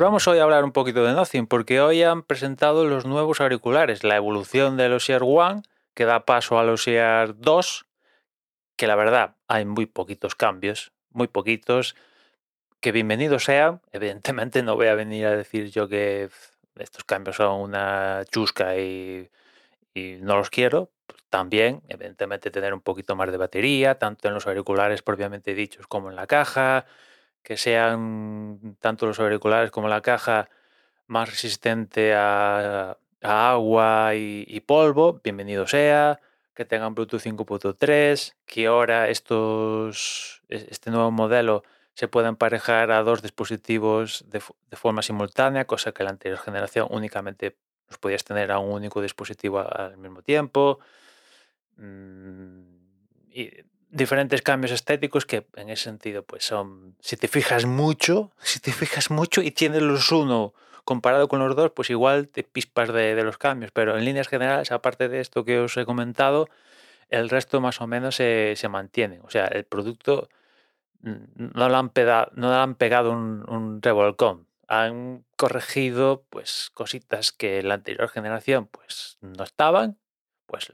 Pues 0.00 0.06
vamos 0.06 0.26
hoy 0.28 0.38
a 0.38 0.44
hablar 0.44 0.64
un 0.64 0.72
poquito 0.72 1.04
de 1.04 1.12
Nothing, 1.12 1.46
porque 1.46 1.82
hoy 1.82 2.02
han 2.02 2.22
presentado 2.22 2.86
los 2.86 3.04
nuevos 3.04 3.42
auriculares, 3.42 4.02
la 4.02 4.16
evolución 4.16 4.78
de 4.78 4.88
los 4.88 5.10
Ear 5.10 5.20
One, 5.22 5.60
que 5.92 6.06
da 6.06 6.24
paso 6.24 6.58
a 6.58 6.64
los 6.64 6.88
Ear 6.88 7.38
2, 7.38 7.84
que 8.76 8.86
la 8.86 8.96
verdad 8.96 9.36
hay 9.46 9.66
muy 9.66 9.84
poquitos 9.84 10.34
cambios, 10.34 10.92
muy 11.10 11.28
poquitos, 11.28 11.96
que 12.80 12.92
bienvenidos 12.92 13.44
sean. 13.44 13.82
Evidentemente 13.92 14.62
no 14.62 14.74
voy 14.74 14.86
a 14.86 14.94
venir 14.94 15.26
a 15.26 15.36
decir 15.36 15.70
yo 15.70 15.86
que 15.86 16.30
estos 16.76 17.04
cambios 17.04 17.36
son 17.36 17.60
una 17.60 18.22
chusca 18.32 18.78
y, 18.78 19.28
y 19.92 20.16
no 20.22 20.38
los 20.38 20.48
quiero. 20.48 20.88
También, 21.28 21.82
evidentemente, 21.88 22.50
tener 22.50 22.72
un 22.72 22.80
poquito 22.80 23.16
más 23.16 23.30
de 23.30 23.36
batería, 23.36 23.98
tanto 23.98 24.28
en 24.28 24.32
los 24.32 24.46
auriculares 24.46 25.02
propiamente 25.02 25.52
dichos 25.52 25.86
como 25.86 26.08
en 26.08 26.16
la 26.16 26.26
caja, 26.26 26.86
que 27.42 27.56
sean 27.56 28.76
tanto 28.80 29.06
los 29.06 29.20
auriculares 29.20 29.70
como 29.70 29.88
la 29.88 30.02
caja 30.02 30.48
más 31.06 31.30
resistente 31.30 32.14
a, 32.14 32.96
agua 33.22 34.14
y, 34.14 34.60
polvo, 34.60 35.20
bienvenido 35.22 35.66
sea 35.66 36.20
que 36.54 36.64
tengan 36.64 36.94
Bluetooth 36.94 37.20
5.3, 37.20 38.34
que 38.46 38.66
ahora 38.66 39.08
estos, 39.08 40.42
este 40.48 40.90
nuevo 40.90 41.10
modelo 41.10 41.62
se 41.94 42.08
pueda 42.08 42.28
emparejar 42.28 42.90
a 42.90 43.02
dos 43.02 43.22
dispositivos 43.22 44.24
de, 44.28 44.40
forma 44.76 45.02
simultánea, 45.02 45.66
cosa 45.66 45.92
que 45.92 46.04
la 46.04 46.10
anterior 46.10 46.38
generación 46.38 46.88
únicamente 46.90 47.56
los 47.88 47.98
podías 47.98 48.24
tener 48.24 48.52
a 48.52 48.58
un 48.58 48.72
único 48.72 49.02
dispositivo 49.02 49.58
al 49.60 49.96
mismo 49.96 50.22
tiempo. 50.22 50.78
Mm, 51.76 52.62
diferentes 53.90 54.42
cambios 54.42 54.72
estéticos 54.72 55.26
que 55.26 55.46
en 55.56 55.68
ese 55.70 55.84
sentido 55.84 56.22
pues 56.22 56.44
son, 56.44 56.96
si 57.00 57.16
te 57.16 57.28
fijas 57.28 57.66
mucho, 57.66 58.32
si 58.42 58.60
te 58.60 58.72
fijas 58.72 59.10
mucho 59.10 59.42
y 59.42 59.50
tienes 59.50 59.82
los 59.82 60.10
uno 60.12 60.54
comparado 60.84 61.28
con 61.28 61.40
los 61.40 61.54
dos, 61.54 61.72
pues 61.72 61.90
igual 61.90 62.28
te 62.28 62.42
pispas 62.42 62.92
de, 62.92 63.14
de, 63.14 63.22
los 63.22 63.38
cambios, 63.38 63.70
pero 63.70 63.96
en 63.96 64.04
líneas 64.04 64.28
generales, 64.28 64.72
aparte 64.72 65.08
de 65.08 65.20
esto 65.20 65.44
que 65.44 65.60
os 65.60 65.76
he 65.76 65.84
comentado, 65.84 66.48
el 67.10 67.28
resto 67.28 67.60
más 67.60 67.80
o 67.80 67.86
menos 67.86 68.16
se, 68.16 68.54
se 68.56 68.68
mantiene. 68.68 69.20
O 69.22 69.30
sea, 69.30 69.46
el 69.46 69.64
producto 69.64 70.28
no 71.02 71.68
le 71.68 71.76
han, 71.76 71.90
pegado, 71.90 72.30
no 72.34 72.50
le 72.50 72.56
han 72.56 72.74
pegado 72.74 73.12
un, 73.12 73.44
un, 73.48 73.82
revolcón. 73.82 74.46
Han 74.68 75.24
corregido 75.36 76.24
pues 76.30 76.70
cositas 76.72 77.32
que 77.32 77.58
en 77.58 77.68
la 77.68 77.74
anterior 77.74 78.08
generación 78.08 78.66
pues 78.66 79.18
no 79.20 79.44
estaban, 79.44 79.98
pues 80.46 80.72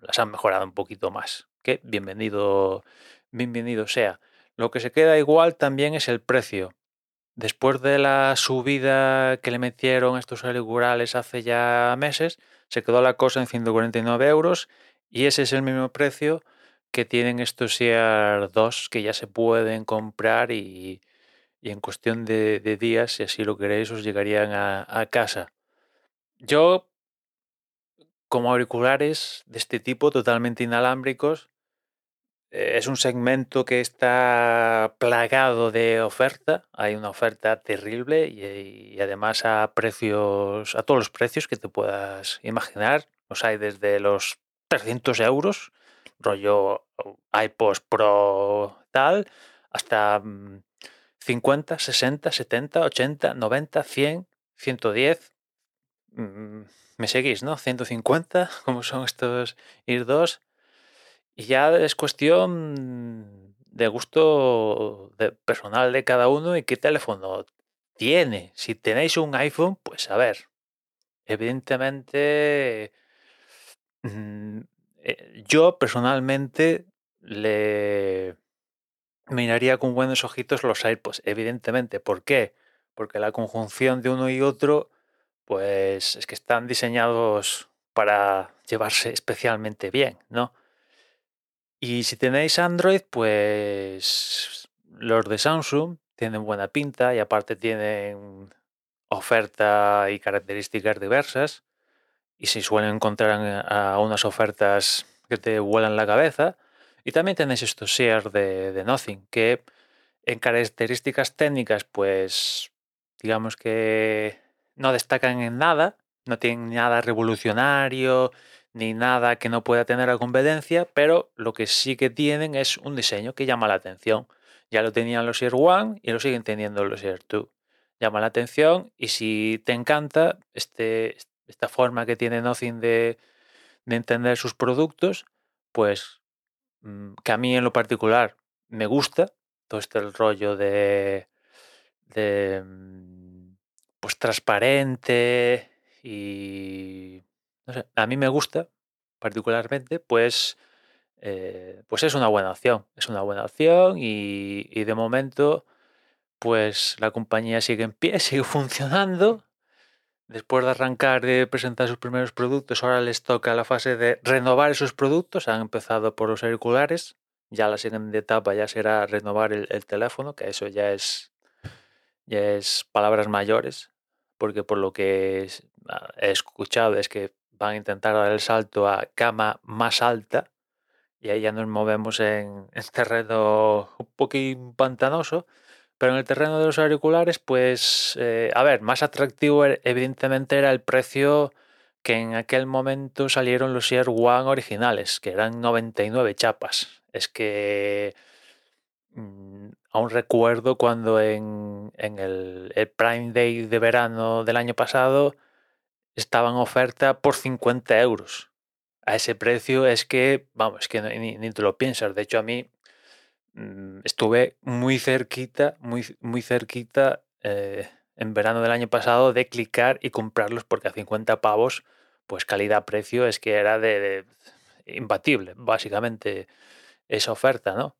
las 0.00 0.18
han 0.18 0.30
mejorado 0.30 0.64
un 0.64 0.72
poquito 0.72 1.10
más. 1.10 1.48
Bienvenido, 1.82 2.84
bienvenido 3.30 3.86
sea. 3.86 4.20
Lo 4.56 4.70
que 4.70 4.80
se 4.80 4.92
queda 4.92 5.18
igual 5.18 5.56
también 5.56 5.94
es 5.94 6.08
el 6.08 6.20
precio 6.20 6.74
después 7.38 7.80
de 7.82 7.98
la 7.98 8.34
subida 8.34 9.36
que 9.36 9.52
le 9.52 9.60
metieron 9.60 10.18
estos 10.18 10.44
auriculares 10.44 11.14
hace 11.14 11.44
ya 11.44 11.94
meses, 11.96 12.40
se 12.68 12.82
quedó 12.82 13.00
la 13.00 13.14
cosa 13.14 13.38
en 13.38 13.46
149 13.46 14.26
euros 14.26 14.68
y 15.08 15.26
ese 15.26 15.42
es 15.42 15.52
el 15.52 15.62
mismo 15.62 15.90
precio 15.90 16.42
que 16.90 17.04
tienen 17.04 17.38
estos 17.38 17.80
Ear 17.80 18.50
2 18.50 18.88
que 18.90 19.02
ya 19.02 19.12
se 19.12 19.28
pueden 19.28 19.84
comprar 19.84 20.50
y, 20.50 21.00
y 21.60 21.70
en 21.70 21.78
cuestión 21.80 22.24
de, 22.24 22.58
de, 22.58 22.76
días, 22.76 23.12
si 23.12 23.22
así 23.22 23.44
lo 23.44 23.56
queréis, 23.56 23.92
os 23.92 24.02
llegarían 24.02 24.50
a, 24.50 24.84
a 24.88 25.06
casa. 25.06 25.52
Yo, 26.38 26.88
como 28.28 28.50
auriculares 28.50 29.44
de 29.46 29.58
este 29.58 29.78
tipo, 29.78 30.10
totalmente 30.10 30.64
inalámbricos, 30.64 31.50
es 32.50 32.86
un 32.86 32.96
segmento 32.96 33.64
que 33.64 33.80
está 33.80 34.94
plagado 34.98 35.70
de 35.70 36.00
oferta. 36.00 36.64
Hay 36.72 36.94
una 36.94 37.10
oferta 37.10 37.62
terrible 37.62 38.28
y, 38.28 38.94
y, 38.94 39.00
además 39.00 39.44
a 39.44 39.72
precios, 39.74 40.74
a 40.74 40.82
todos 40.82 40.98
los 40.98 41.10
precios 41.10 41.46
que 41.46 41.56
te 41.56 41.68
puedas 41.68 42.40
imaginar. 42.42 43.08
Los 43.28 43.44
hay 43.44 43.58
desde 43.58 44.00
los 44.00 44.38
300 44.68 45.20
euros, 45.20 45.72
rollo 46.18 46.86
iPods 47.32 47.80
Pro 47.80 48.78
tal, 48.90 49.26
hasta 49.70 50.22
50, 51.20 51.78
60, 51.78 52.32
70, 52.32 52.80
80, 52.80 53.34
90, 53.34 53.82
100, 53.82 54.26
110. 54.56 55.32
Me 56.96 57.08
seguís, 57.08 57.42
¿no? 57.42 57.58
150, 57.58 58.50
como 58.64 58.82
son 58.82 59.04
estos 59.04 59.56
IR 59.86 60.06
2 60.06 60.40
y 61.38 61.44
ya 61.44 61.70
es 61.76 61.94
cuestión 61.94 63.54
de 63.70 63.86
gusto 63.86 65.12
de 65.18 65.30
personal 65.30 65.92
de 65.92 66.02
cada 66.02 66.26
uno 66.26 66.56
y 66.56 66.64
qué 66.64 66.76
teléfono 66.76 67.46
tiene. 67.96 68.50
Si 68.56 68.74
tenéis 68.74 69.16
un 69.16 69.36
iPhone, 69.36 69.78
pues 69.84 70.10
a 70.10 70.16
ver, 70.16 70.48
evidentemente 71.26 72.92
mm, 74.02 74.58
eh, 75.04 75.44
yo 75.46 75.78
personalmente 75.78 76.86
le 77.20 78.36
miraría 79.28 79.78
con 79.78 79.94
buenos 79.94 80.24
ojitos 80.24 80.64
los 80.64 80.84
AirPods, 80.84 81.22
evidentemente. 81.24 82.00
¿Por 82.00 82.24
qué? 82.24 82.56
Porque 82.96 83.20
la 83.20 83.30
conjunción 83.30 84.02
de 84.02 84.10
uno 84.10 84.28
y 84.28 84.40
otro, 84.40 84.90
pues 85.44 86.16
es 86.16 86.26
que 86.26 86.34
están 86.34 86.66
diseñados 86.66 87.68
para 87.92 88.56
llevarse 88.66 89.12
especialmente 89.12 89.92
bien, 89.92 90.18
¿no? 90.30 90.52
Y 91.80 92.02
si 92.02 92.16
tenéis 92.16 92.58
Android, 92.58 93.02
pues 93.08 94.68
los 94.90 95.24
de 95.26 95.38
Samsung 95.38 95.98
tienen 96.16 96.44
buena 96.44 96.68
pinta 96.68 97.14
y 97.14 97.20
aparte 97.20 97.54
tienen 97.54 98.52
oferta 99.08 100.08
y 100.10 100.18
características 100.18 100.98
diversas 100.98 101.62
y 102.36 102.46
se 102.46 102.62
suelen 102.62 102.96
encontrar 102.96 103.38
unas 103.98 104.24
ofertas 104.24 105.06
que 105.28 105.36
te 105.36 105.60
vuelan 105.60 105.96
la 105.96 106.06
cabeza. 106.06 106.56
Y 107.04 107.12
también 107.12 107.36
tenéis 107.36 107.62
estos 107.62 107.90
shares 107.90 108.32
de 108.32 108.82
Nothing 108.84 109.26
que 109.30 109.62
en 110.24 110.40
características 110.40 111.36
técnicas 111.36 111.84
pues 111.84 112.72
digamos 113.22 113.56
que 113.56 114.38
no 114.74 114.92
destacan 114.92 115.40
en 115.40 115.58
nada, 115.58 115.96
no 116.26 116.38
tienen 116.38 116.70
nada 116.70 117.00
revolucionario 117.00 118.32
ni 118.72 118.94
nada 118.94 119.36
que 119.36 119.48
no 119.48 119.64
pueda 119.64 119.84
tener 119.84 120.10
a 120.10 120.18
competencia, 120.18 120.86
pero 120.94 121.30
lo 121.36 121.52
que 121.52 121.66
sí 121.66 121.96
que 121.96 122.10
tienen 122.10 122.54
es 122.54 122.76
un 122.78 122.96
diseño 122.96 123.34
que 123.34 123.46
llama 123.46 123.68
la 123.68 123.74
atención. 123.74 124.26
Ya 124.70 124.82
lo 124.82 124.92
tenían 124.92 125.26
los 125.26 125.42
Air 125.42 125.54
One 125.54 126.00
y 126.02 126.12
lo 126.12 126.20
siguen 126.20 126.42
teniendo 126.42 126.84
los 126.84 127.02
Air 127.02 127.20
2. 127.28 127.46
Llama 128.00 128.20
la 128.20 128.26
atención 128.26 128.92
y 128.96 129.08
si 129.08 129.62
te 129.64 129.72
encanta 129.72 130.38
este, 130.54 131.16
esta 131.46 131.68
forma 131.68 132.06
que 132.06 132.16
tiene 132.16 132.42
Nothing 132.42 132.80
de, 132.80 133.18
de 133.86 133.96
entender 133.96 134.36
sus 134.36 134.54
productos, 134.54 135.24
pues 135.72 136.20
mm, 136.82 137.14
que 137.24 137.32
a 137.32 137.38
mí 137.38 137.56
en 137.56 137.64
lo 137.64 137.72
particular 137.72 138.36
me 138.68 138.86
gusta 138.86 139.32
todo 139.66 139.80
este 139.80 140.00
rollo 140.00 140.56
de, 140.56 141.28
de 142.14 142.62
mm, 142.64 143.56
pues 144.00 144.18
transparente 144.18 145.70
y 146.02 147.22
a 147.94 148.06
mí 148.06 148.16
me 148.16 148.28
gusta 148.28 148.68
particularmente, 149.18 150.00
pues, 150.00 150.58
eh, 151.20 151.82
pues 151.88 152.02
es 152.02 152.14
una 152.14 152.28
buena 152.28 152.50
opción. 152.50 152.86
Es 152.96 153.08
una 153.08 153.22
buena 153.22 153.44
opción 153.44 153.98
y, 153.98 154.68
y, 154.70 154.84
de 154.84 154.94
momento, 154.94 155.66
pues 156.38 156.96
la 157.00 157.10
compañía 157.10 157.60
sigue 157.60 157.84
en 157.84 157.92
pie, 157.92 158.18
sigue 158.20 158.44
funcionando. 158.44 159.44
Después 160.28 160.64
de 160.64 160.72
arrancar 160.72 161.22
de 161.22 161.46
presentar 161.46 161.88
sus 161.88 161.96
primeros 161.98 162.32
productos, 162.32 162.84
ahora 162.84 163.00
les 163.00 163.22
toca 163.22 163.54
la 163.54 163.64
fase 163.64 163.96
de 163.96 164.20
renovar 164.22 164.70
esos 164.70 164.92
productos. 164.92 165.48
Han 165.48 165.62
empezado 165.62 166.14
por 166.14 166.28
los 166.28 166.44
auriculares. 166.44 167.16
Ya 167.50 167.68
la 167.68 167.78
siguiente 167.78 168.18
etapa 168.18 168.54
ya 168.54 168.68
será 168.68 169.06
renovar 169.06 169.54
el, 169.54 169.66
el 169.70 169.86
teléfono, 169.86 170.34
que 170.34 170.48
eso 170.50 170.66
ya 170.66 170.92
es, 170.92 171.32
ya 172.26 172.40
es 172.40 172.86
palabras 172.92 173.26
mayores, 173.28 173.90
porque 174.36 174.64
por 174.64 174.76
lo 174.76 174.92
que 174.92 175.48
ah, 175.88 176.08
he 176.18 176.30
escuchado 176.30 176.96
es 176.96 177.08
que 177.08 177.32
van 177.58 177.72
a 177.72 177.76
intentar 177.76 178.14
dar 178.14 178.32
el 178.32 178.40
salto 178.40 178.88
a 178.88 179.08
cama 179.14 179.60
más 179.62 180.02
alta 180.02 180.50
y 181.20 181.30
ahí 181.30 181.40
ya 181.40 181.52
nos 181.52 181.66
movemos 181.66 182.20
en, 182.20 182.66
en 182.72 182.82
terreno 182.92 183.90
un 183.98 184.06
poquito 184.16 184.72
pantanoso, 184.76 185.46
pero 185.98 186.12
en 186.12 186.18
el 186.18 186.24
terreno 186.24 186.58
de 186.60 186.66
los 186.66 186.78
auriculares, 186.78 187.38
pues, 187.38 188.16
eh, 188.20 188.50
a 188.54 188.62
ver, 188.62 188.82
más 188.82 189.02
atractivo 189.02 189.64
er, 189.64 189.80
evidentemente 189.84 190.58
era 190.58 190.70
el 190.70 190.80
precio 190.80 191.52
que 192.02 192.14
en 192.14 192.34
aquel 192.34 192.66
momento 192.66 193.28
salieron 193.28 193.74
los 193.74 193.90
Air 193.92 194.08
One 194.08 194.48
originales, 194.48 195.20
que 195.20 195.30
eran 195.30 195.60
99 195.60 196.34
chapas. 196.34 197.02
Es 197.12 197.28
que 197.28 198.14
mmm, 199.14 199.70
aún 199.92 200.10
recuerdo 200.10 200.76
cuando 200.76 201.20
en, 201.20 201.92
el 201.96 202.92
Prime 202.96 203.32
Day 203.32 203.66
de 203.66 203.78
verano 203.78 204.44
del 204.44 204.56
año 204.56 204.74
pasado 204.74 205.34
estaba 206.18 206.50
en 206.50 206.56
oferta 206.56 207.20
por 207.20 207.34
50 207.34 208.00
euros. 208.00 208.50
A 209.06 209.16
ese 209.16 209.34
precio 209.34 209.86
es 209.86 210.04
que, 210.04 210.48
vamos, 210.52 210.80
es 210.80 210.88
que 210.88 211.00
ni, 211.00 211.38
ni 211.38 211.50
te 211.50 211.62
lo 211.62 211.78
piensas. 211.78 212.14
De 212.14 212.22
hecho, 212.22 212.38
a 212.38 212.42
mí 212.42 212.70
mmm, 213.54 214.00
estuve 214.04 214.56
muy 214.62 214.98
cerquita, 214.98 215.76
muy, 215.80 216.16
muy 216.20 216.42
cerquita, 216.42 217.22
eh, 217.42 217.88
en 218.16 218.34
verano 218.34 218.60
del 218.62 218.72
año 218.72 218.88
pasado 218.88 219.32
de 219.32 219.48
clicar 219.48 219.98
y 220.02 220.10
comprarlos 220.10 220.64
porque 220.64 220.88
a 220.88 220.92
50 220.92 221.40
pavos, 221.40 221.84
pues 222.26 222.44
calidad-precio 222.44 223.26
es 223.26 223.38
que 223.38 223.54
era 223.54 223.78
de, 223.78 224.00
de, 224.00 224.24
imbatible, 224.86 225.54
básicamente 225.56 226.48
esa 227.06 227.30
oferta, 227.32 227.74
¿no? 227.74 227.96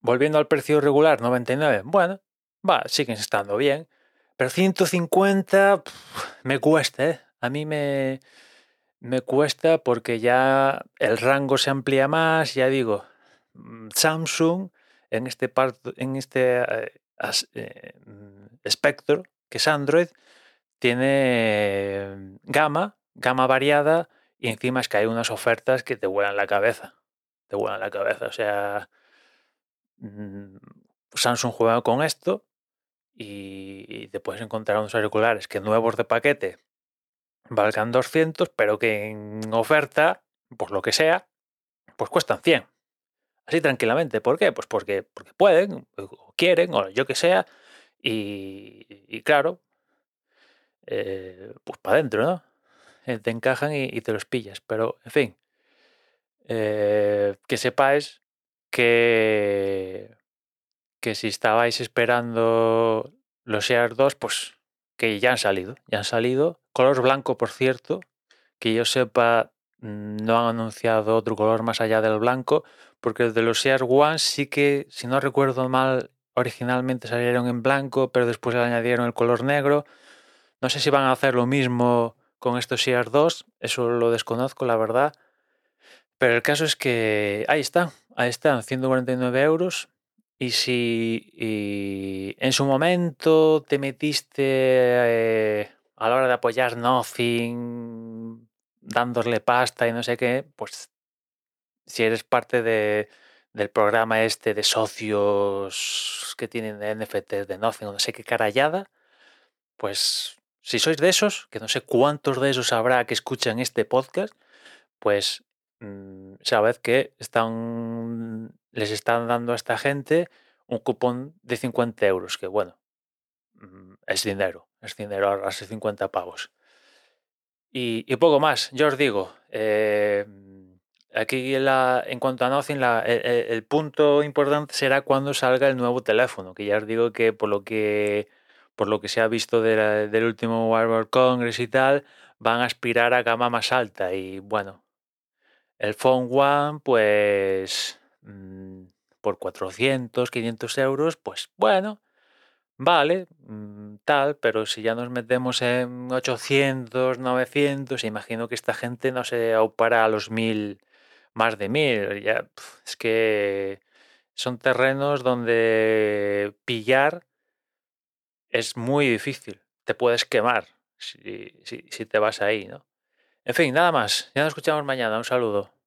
Volviendo 0.00 0.38
al 0.38 0.48
precio 0.48 0.80
regular, 0.80 1.20
99, 1.20 1.82
bueno, 1.84 2.20
va, 2.68 2.82
siguen 2.86 3.18
estando 3.18 3.56
bien, 3.58 3.88
pero 4.38 4.50
150 4.50 5.82
me 6.44 6.60
cuesta, 6.60 7.10
¿eh? 7.10 7.20
A 7.40 7.50
mí 7.50 7.66
me, 7.66 8.20
me 9.00 9.20
cuesta 9.20 9.78
porque 9.78 10.20
ya 10.20 10.84
el 11.00 11.18
rango 11.18 11.58
se 11.58 11.70
amplía 11.70 12.06
más, 12.06 12.54
ya 12.54 12.68
digo, 12.68 13.04
mm, 13.54 13.88
Samsung 13.92 14.70
en 15.10 15.26
este, 15.26 15.52
en 15.96 16.14
este 16.14 16.62
eh, 16.62 16.92
eh, 17.54 17.92
espectro, 18.62 19.24
que 19.48 19.58
es 19.58 19.66
Android, 19.66 20.08
tiene 20.78 22.38
gama, 22.44 22.96
gama 23.14 23.48
variada, 23.48 24.08
y 24.38 24.50
encima 24.50 24.80
es 24.80 24.88
que 24.88 24.98
hay 24.98 25.06
unas 25.06 25.32
ofertas 25.32 25.82
que 25.82 25.96
te 25.96 26.06
vuelan 26.06 26.36
la 26.36 26.46
cabeza. 26.46 26.94
Te 27.48 27.56
vuelan 27.56 27.80
la 27.80 27.90
cabeza. 27.90 28.26
O 28.26 28.32
sea, 28.32 28.88
mm, 29.96 30.58
Samsung 31.14 31.52
juega 31.52 31.82
con 31.82 32.04
esto 32.04 32.47
y, 33.18 33.84
y 33.88 34.08
te 34.08 34.20
puedes 34.20 34.40
encontrar 34.40 34.78
unos 34.78 34.94
auriculares 34.94 35.48
que 35.48 35.60
nuevos 35.60 35.96
de 35.96 36.04
paquete 36.04 36.58
valgan 37.50 37.92
200, 37.92 38.48
pero 38.50 38.78
que 38.78 39.06
en 39.10 39.52
oferta, 39.52 40.22
por 40.56 40.70
lo 40.70 40.82
que 40.82 40.92
sea, 40.92 41.26
pues 41.96 42.10
cuestan 42.10 42.40
100. 42.42 42.66
Así 43.46 43.60
tranquilamente. 43.60 44.20
¿Por 44.20 44.38
qué? 44.38 44.52
Pues 44.52 44.66
porque, 44.66 45.02
porque 45.02 45.32
pueden, 45.34 45.86
o 45.96 46.34
quieren, 46.36 46.74
o 46.74 46.88
yo 46.90 47.06
que 47.06 47.14
sea. 47.14 47.46
Y, 48.02 48.86
y 49.08 49.22
claro, 49.22 49.60
eh, 50.86 51.54
pues 51.64 51.78
para 51.80 51.96
adentro, 51.96 52.22
¿no? 52.24 52.42
Eh, 53.06 53.18
te 53.18 53.30
encajan 53.30 53.72
y, 53.74 53.84
y, 53.84 54.00
te 54.02 54.12
los 54.12 54.26
pillas. 54.26 54.60
Pero, 54.60 54.98
en 55.04 55.10
fin, 55.10 55.36
eh, 56.46 57.36
que 57.46 57.56
sepáis 57.56 58.22
que, 58.70 60.10
que 61.00 61.14
si 61.14 61.28
estabais 61.28 61.80
esperando 61.80 63.12
los 63.44 63.70
Air 63.70 63.94
2, 63.94 64.14
pues 64.16 64.54
que 64.96 65.20
ya 65.20 65.30
han 65.30 65.38
salido, 65.38 65.76
ya 65.86 65.98
han 65.98 66.04
salido. 66.04 66.60
Color 66.72 67.02
blanco, 67.02 67.38
por 67.38 67.50
cierto, 67.50 68.00
que 68.58 68.74
yo 68.74 68.84
sepa, 68.84 69.52
no 69.80 70.38
han 70.38 70.56
anunciado 70.56 71.16
otro 71.16 71.36
color 71.36 71.62
más 71.62 71.80
allá 71.80 72.00
del 72.00 72.18
blanco, 72.18 72.64
porque 73.00 73.24
el 73.24 73.34
de 73.34 73.42
los 73.42 73.64
Air 73.64 73.84
One 73.88 74.18
sí 74.18 74.46
que, 74.46 74.86
si 74.90 75.06
no 75.06 75.20
recuerdo 75.20 75.68
mal, 75.68 76.10
originalmente 76.34 77.08
salieron 77.08 77.46
en 77.46 77.62
blanco, 77.62 78.10
pero 78.12 78.26
después 78.26 78.56
añadieron 78.56 79.06
el 79.06 79.14
color 79.14 79.44
negro. 79.44 79.86
No 80.60 80.68
sé 80.68 80.80
si 80.80 80.90
van 80.90 81.04
a 81.04 81.12
hacer 81.12 81.34
lo 81.34 81.46
mismo 81.46 82.16
con 82.38 82.58
estos 82.58 82.86
Air 82.86 83.10
2, 83.10 83.46
eso 83.60 83.88
lo 83.88 84.10
desconozco, 84.10 84.64
la 84.64 84.76
verdad. 84.76 85.14
Pero 86.18 86.34
el 86.34 86.42
caso 86.42 86.64
es 86.64 86.74
que 86.74 87.44
ahí 87.48 87.60
están, 87.60 87.90
ahí 88.16 88.28
están, 88.28 88.62
149 88.64 89.42
euros. 89.42 89.88
Y 90.38 90.50
si 90.52 91.30
y 91.34 92.36
en 92.38 92.52
su 92.52 92.64
momento 92.64 93.64
te 93.66 93.78
metiste 93.78 94.42
eh, 94.44 95.70
a 95.96 96.08
la 96.08 96.16
hora 96.16 96.28
de 96.28 96.34
apoyar 96.34 96.76
Nothing, 96.76 98.48
dándole 98.80 99.40
pasta 99.40 99.88
y 99.88 99.92
no 99.92 100.02
sé 100.02 100.16
qué, 100.16 100.44
pues 100.56 100.90
si 101.86 102.04
eres 102.04 102.22
parte 102.24 102.62
de, 102.62 103.08
del 103.52 103.70
programa 103.70 104.22
este 104.22 104.54
de 104.54 104.62
socios 104.62 106.34
que 106.38 106.48
tienen 106.48 106.78
de 106.78 106.94
NFTs 106.94 107.48
de 107.48 107.58
Nothing 107.58 107.88
o 107.88 107.92
no 107.92 107.98
sé 107.98 108.12
qué 108.12 108.24
carallada, 108.24 108.90
pues 109.76 110.38
si 110.62 110.78
sois 110.78 110.98
de 110.98 111.08
esos, 111.08 111.48
que 111.50 111.60
no 111.60 111.68
sé 111.68 111.80
cuántos 111.80 112.40
de 112.40 112.50
esos 112.50 112.72
habrá 112.72 113.06
que 113.06 113.14
escuchan 113.14 113.58
este 113.58 113.84
podcast, 113.84 114.34
pues 114.98 115.44
mmm, 115.80 116.34
sabed 116.42 116.76
que 116.76 117.14
están, 117.18 118.57
les 118.72 118.90
están 118.90 119.28
dando 119.28 119.52
a 119.52 119.56
esta 119.56 119.78
gente 119.78 120.28
un 120.66 120.78
cupón 120.78 121.34
de 121.42 121.56
50 121.56 122.06
euros, 122.06 122.38
que 122.38 122.46
bueno, 122.46 122.78
mmm, 123.54 123.94
es 124.06 124.22
dinero, 124.22 124.68
es 124.80 124.96
dinero 124.96 125.28
ahorrarse 125.28 125.66
50 125.66 126.08
pavos. 126.08 126.52
Y, 127.70 128.04
y, 128.06 128.16
poco 128.16 128.40
más, 128.40 128.70
yo 128.72 128.86
os 128.88 128.96
digo, 128.96 129.32
eh, 129.50 130.26
aquí 131.14 131.58
la, 131.58 132.02
en 132.06 132.18
cuanto 132.20 132.44
a 132.44 132.48
Nothing, 132.48 132.80
la, 132.80 133.00
el, 133.00 133.20
el, 133.24 133.64
punto 133.64 134.22
importante 134.22 134.74
será 134.74 135.02
cuando 135.02 135.34
salga 135.34 135.68
el 135.68 135.76
nuevo 135.76 136.02
teléfono, 136.02 136.54
que 136.54 136.64
ya 136.64 136.78
os 136.78 136.86
digo 136.86 137.12
que 137.12 137.32
por 137.32 137.48
lo 137.48 137.64
que, 137.64 138.28
por 138.76 138.88
lo 138.88 139.00
que 139.00 139.08
se 139.08 139.20
ha 139.20 139.28
visto 139.28 139.62
del 139.62 140.24
último 140.24 140.70
World 140.70 141.10
Congress 141.10 141.58
y 141.58 141.68
tal, 141.68 142.04
van 142.38 142.60
a 142.60 142.66
aspirar 142.66 143.14
a 143.14 143.22
gama 143.22 143.50
más 143.50 143.72
alta. 143.72 144.14
Y 144.14 144.38
bueno, 144.40 144.84
el 145.78 145.94
Phone 145.94 146.28
One, 146.30 146.80
pues 146.82 147.97
mmm, 148.28 148.84
por 149.20 149.38
400, 149.38 150.30
500 150.30 150.78
euros, 150.78 151.16
pues 151.16 151.50
bueno, 151.56 152.00
vale, 152.78 153.28
mmm, 153.40 153.96
tal, 154.04 154.36
pero 154.36 154.66
si 154.66 154.82
ya 154.82 154.94
nos 154.94 155.10
metemos 155.10 155.62
en 155.62 156.12
800, 156.12 157.18
900, 157.18 158.04
imagino 158.04 158.48
que 158.48 158.54
esta 158.56 158.74
gente 158.74 159.12
no 159.12 159.24
se 159.24 159.54
aupará 159.54 160.04
a 160.04 160.08
los 160.08 160.30
1000 160.30 160.80
más 161.34 161.58
de 161.58 161.68
mil. 161.68 162.22
Ya, 162.22 162.48
es 162.86 162.96
que 162.96 163.80
son 164.34 164.58
terrenos 164.58 165.22
donde 165.24 166.54
pillar 166.64 167.26
es 168.50 168.76
muy 168.76 169.08
difícil. 169.08 169.60
Te 169.84 169.94
puedes 169.94 170.24
quemar 170.24 170.66
si, 170.98 171.52
si, 171.64 171.86
si 171.90 172.06
te 172.06 172.18
vas 172.18 172.42
ahí, 172.42 172.66
¿no? 172.66 172.86
En 173.44 173.54
fin, 173.54 173.74
nada 173.74 173.92
más. 173.92 174.30
Ya 174.34 174.42
nos 174.42 174.50
escuchamos 174.50 174.84
mañana. 174.84 175.16
Un 175.16 175.24
saludo. 175.24 175.77